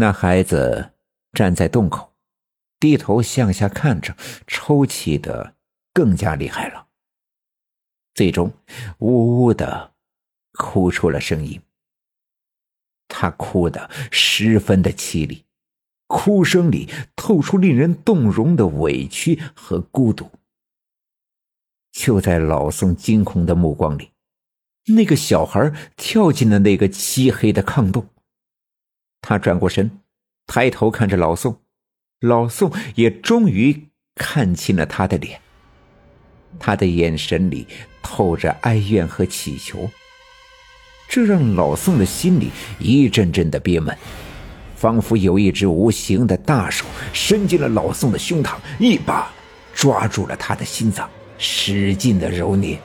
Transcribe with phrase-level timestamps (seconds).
[0.00, 0.92] 那孩子
[1.34, 2.14] 站在洞口，
[2.78, 5.56] 低头向下看着，抽泣的
[5.92, 6.86] 更加厉害了。
[8.14, 8.50] 最终，
[9.00, 9.92] 呜呜的
[10.54, 11.60] 哭出了声音。
[13.08, 15.44] 他哭得十分的凄厉，
[16.06, 20.30] 哭声里透出令人动容的委屈和孤独。
[21.92, 24.12] 就在老宋惊恐的目光里，
[24.94, 28.08] 那个小孩跳进了那个漆黑的炕洞。
[29.22, 29.90] 他转过身，
[30.46, 31.60] 抬头看着老宋，
[32.20, 35.40] 老宋也终于看清了他的脸。
[36.58, 37.66] 他的眼神里
[38.02, 39.88] 透着哀怨和乞求，
[41.08, 43.96] 这让老宋的心里一阵阵的憋闷，
[44.74, 49.30] 仿佛有一只无形的大手伸进了老宋的胸膛，一把
[49.74, 52.80] 抓住了他的心脏，使劲的揉捏。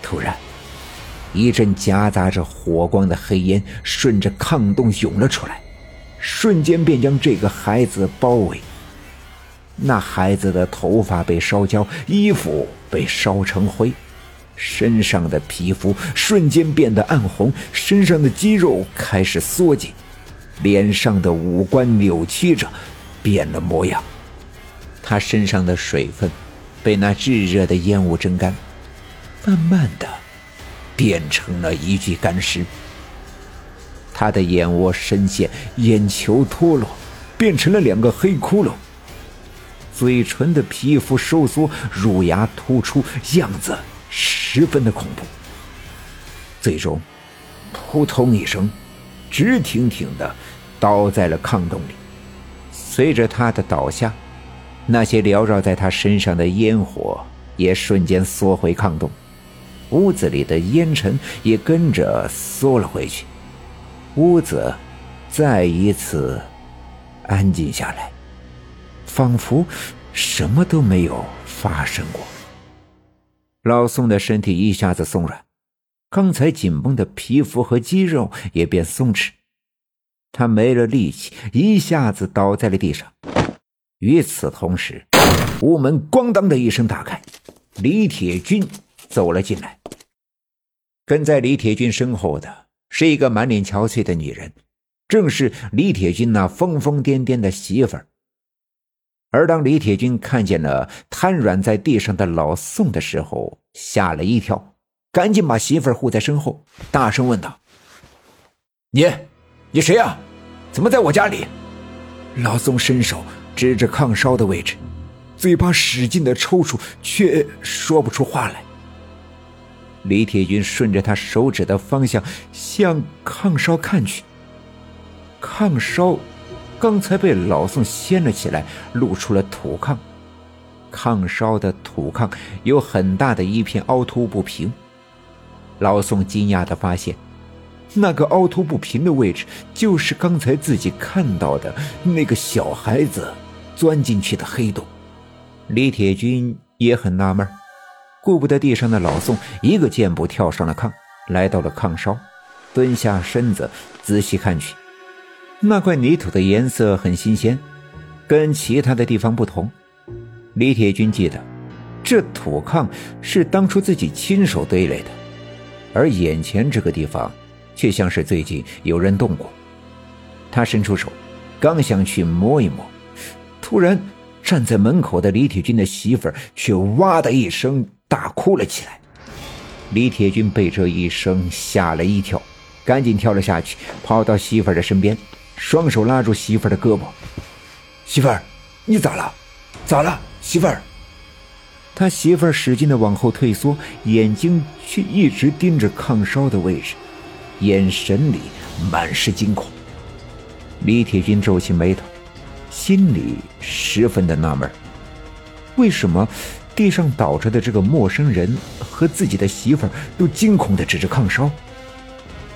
[0.00, 0.36] 突然，
[1.32, 5.60] 一阵夹杂着火光的黑烟顺着炕洞涌了出来，
[6.18, 8.60] 瞬间便将这个孩子包围。
[9.76, 13.92] 那孩子的头发被烧焦，衣服被烧成灰，
[14.56, 19.92] 身上的皮肤瞬间变得暗红，身上的肌肉开始缩紧，
[20.62, 22.66] 脸上的五官扭曲着，
[23.22, 24.02] 变了模样。
[25.02, 26.30] 他身上的水分
[26.82, 28.54] 被那炙热的烟雾蒸干，
[29.44, 30.08] 慢慢的
[30.96, 32.64] 变成了一具干尸。
[34.14, 36.88] 他的眼窝深陷，眼球脱落，
[37.36, 38.70] 变成了两个黑窟窿。
[39.94, 43.76] 嘴唇的皮肤收缩，乳牙突出，样子
[44.10, 45.22] 十分的恐怖。
[46.60, 47.00] 最终，
[47.72, 48.70] 扑通一声，
[49.30, 50.34] 直挺挺的
[50.80, 51.94] 倒在了炕洞里。
[52.72, 54.12] 随着他的倒下，
[54.86, 57.22] 那些缭绕在他身上的烟火
[57.56, 59.10] 也瞬间缩回炕洞，
[59.90, 63.24] 屋子里的烟尘也跟着缩了回去，
[64.16, 64.74] 屋子
[65.28, 66.40] 再一次
[67.24, 68.10] 安静下来。
[69.06, 69.64] 仿佛
[70.12, 72.20] 什么都没有发生过。
[73.62, 75.44] 老宋的身体一下子松软，
[76.10, 79.30] 刚才紧绷的皮肤和肌肉也变松弛，
[80.32, 83.10] 他没了力气，一下子倒在了地上。
[84.00, 85.06] 与此同时，
[85.62, 87.22] 屋门咣当的一声打开，
[87.76, 88.62] 李铁军
[89.16, 89.80] 走了进来。
[91.06, 94.52] 跟在李铁军身后的是一个满脸憔悴的女人，
[95.08, 98.08] 正是李铁军那疯疯癫癫的媳妇儿。
[99.30, 104.76] 而当李铁军看见了瘫软在地上的老宋的时候，吓了一跳，
[105.10, 107.58] 赶紧把媳妇儿护在身后，大声问道
[108.92, 109.10] ：“你，
[109.70, 110.18] 你谁呀？
[110.72, 111.46] 怎么在我家里？”
[112.44, 113.24] 老宋伸手
[113.54, 114.76] 指着炕梢的位置，
[115.38, 118.65] 嘴巴使劲的抽搐，却说不出话来。
[120.08, 122.22] 李铁军顺着他手指的方向
[122.52, 124.22] 向炕梢看去，
[125.40, 126.18] 炕梢。
[126.78, 128.62] 刚才被老宋掀了起来，
[128.92, 129.96] 露出了土炕。
[130.92, 132.30] 炕梢的土炕
[132.64, 134.70] 有很大的一片凹凸不平。
[135.78, 137.16] 老宋惊讶地发现，
[137.94, 143.32] 那个凹凸不平的位置，就是刚才自己看到的那个小孩子
[143.74, 144.84] 钻进去的黑洞。
[145.68, 147.46] 李铁军也很纳闷，
[148.26, 150.90] 顾不得地上的老宋，一个箭步跳上了炕，
[151.28, 152.18] 来到了炕梢，
[152.74, 153.70] 蹲下身子
[154.02, 154.74] 仔细看去。
[155.60, 157.56] 那块泥土的颜色很新鲜，
[158.26, 159.70] 跟其他的地方不同。
[160.54, 161.40] 李铁军记得，
[162.02, 162.88] 这土炕
[163.22, 165.10] 是当初自己亲手堆来的，
[165.94, 167.30] 而眼前这个地方，
[167.76, 169.48] 却像是最近有人动过。
[170.50, 171.12] 他伸出手，
[171.60, 172.84] 刚想去摸一摸，
[173.62, 173.96] 突然
[174.42, 178.98] 站在门口的李铁军的媳妇儿却哇的一声大哭了起来。
[179.92, 182.40] 李铁军被这一声吓了一跳，
[182.84, 185.16] 赶紧跳了下去，跑到媳妇儿的身边。
[185.56, 187.00] 双手拉住媳妇儿的胳膊，
[188.04, 188.42] 媳妇儿，
[188.84, 189.32] 你咋了？
[189.86, 190.82] 咋了，媳妇儿？
[191.94, 193.74] 他媳妇儿使劲的往后退缩，
[194.04, 196.94] 眼睛却一直盯着炕梢的位置，
[197.60, 198.40] 眼神里
[198.92, 199.66] 满是惊恐。
[200.80, 202.02] 李铁军皱起眉头，
[202.70, 204.70] 心里十分的纳闷：
[205.76, 206.28] 为什么
[206.76, 211.50] 地上倒着的这个陌生人和自己的媳妇儿都惊恐的指着炕梢，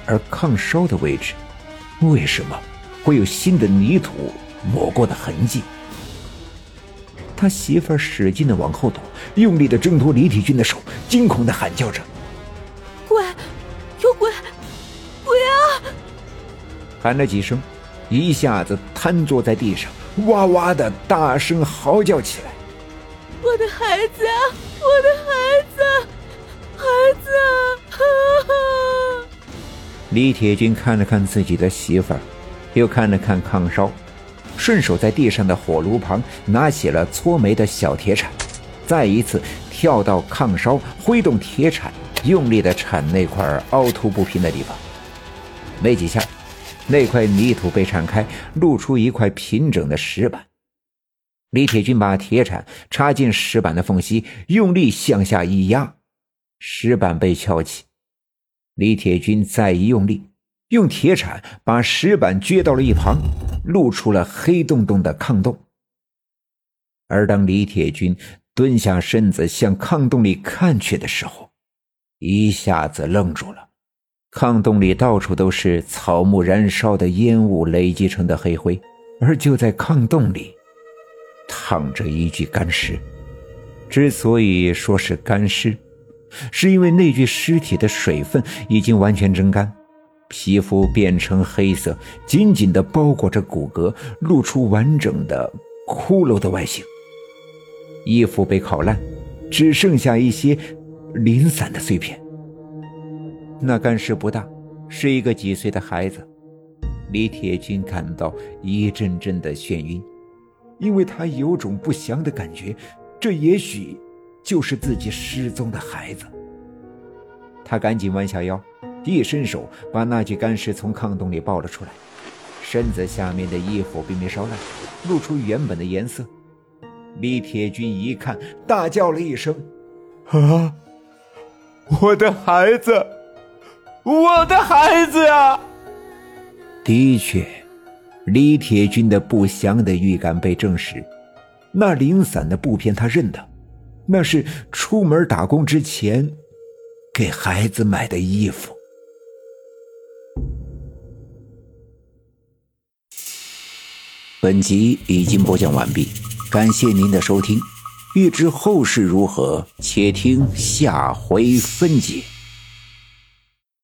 [0.05, 1.33] 而炕梢的位置，
[2.03, 2.57] 为什么？
[3.03, 4.31] 会有新的泥土
[4.71, 5.63] 抹过的痕迹。
[7.35, 9.03] 他媳妇儿使劲的往后躲，
[9.37, 10.77] 用力的挣脱李铁军的手，
[11.09, 12.03] 惊恐的喊叫着
[13.09, 13.25] ：“鬼，
[14.03, 14.31] 有鬼，
[15.25, 15.81] 鬼啊！”
[17.03, 17.59] 喊了几声，
[18.11, 19.91] 一下子瘫坐在地上，
[20.27, 22.51] 哇哇的大声嚎叫起来
[23.43, 24.41] ：“我的孩子啊，
[24.81, 25.31] 我的孩
[25.77, 25.83] 子，
[26.77, 26.85] 孩
[27.23, 27.41] 子啊！”
[30.11, 32.21] 李铁军看了看自己的媳妇儿。
[32.75, 33.91] 又看了看炕烧，
[34.57, 38.31] 顺手在地上的火炉旁拿起了搓煤的小铁铲，
[38.87, 44.77] 再一次跳到炕烧，挥动铁铲，用力的铲那块凹凸不平的地方。
[45.83, 46.23] 没几下，
[46.87, 50.50] 那块泥土被铲开，露出一块平整的石板。
[51.51, 55.97] 李铁军把铁铲插进石板的缝隙，用力向下一压，
[56.61, 57.85] 石板被撬起。
[58.75, 60.23] 李铁军再一用力，
[60.69, 63.19] 用铁铲把石板撅到了一旁，
[63.65, 65.59] 露出了黑洞洞的炕洞。
[67.09, 68.17] 而当李铁军
[68.55, 71.51] 蹲下身子向炕洞里看去的时候，
[72.21, 73.71] 一下子愣住了。
[74.31, 78.81] 炕洞里到处都是草木燃烧的烟雾累积成的黑灰，
[79.21, 80.55] 而就在炕洞里。
[81.53, 82.97] 躺着一具干尸，
[83.89, 85.77] 之所以说是干尸，
[86.53, 89.71] 是因为那具尸体的水分已经完全蒸干，
[90.29, 95.53] 皮肤变成黑色，紧紧地包裹着骨骼，露出完整的
[95.89, 96.85] 骷髅的外形。
[98.07, 98.97] 衣服被烤烂，
[99.51, 100.57] 只剩下一些
[101.15, 102.19] 零散的碎片。
[103.61, 104.49] 那干尸不大，
[104.89, 106.25] 是一个几岁的孩子。
[107.11, 108.33] 李铁军感到
[108.63, 110.01] 一阵阵的眩晕。
[110.81, 112.75] 因为他有种不祥的感觉，
[113.21, 113.97] 这也许
[114.43, 116.25] 就是自己失踪的孩子。
[117.65, 118.61] 他赶紧弯下腰，
[119.05, 121.91] 一伸手把那具干尸从炕洞里抱了出来，
[122.65, 124.53] 身子下面的衣服并没烧烂，
[125.09, 126.25] 露出原本的颜色。
[127.19, 129.55] 李铁军一看，大叫了一声
[130.31, 130.73] ：“啊！
[132.01, 133.07] 我的孩子，
[134.05, 135.61] 我的孩子啊！”
[136.83, 137.60] 的确。
[138.33, 141.05] 李铁军的不祥的预感被证实，
[141.73, 143.49] 那零散的布片他认得，
[144.07, 146.31] 那是出门打工之前
[147.13, 148.73] 给孩子买的衣服。
[154.41, 156.09] 本集已经播讲完毕，
[156.51, 157.59] 感谢您的收听。
[158.17, 162.23] 欲知后事如何，且听下回分解。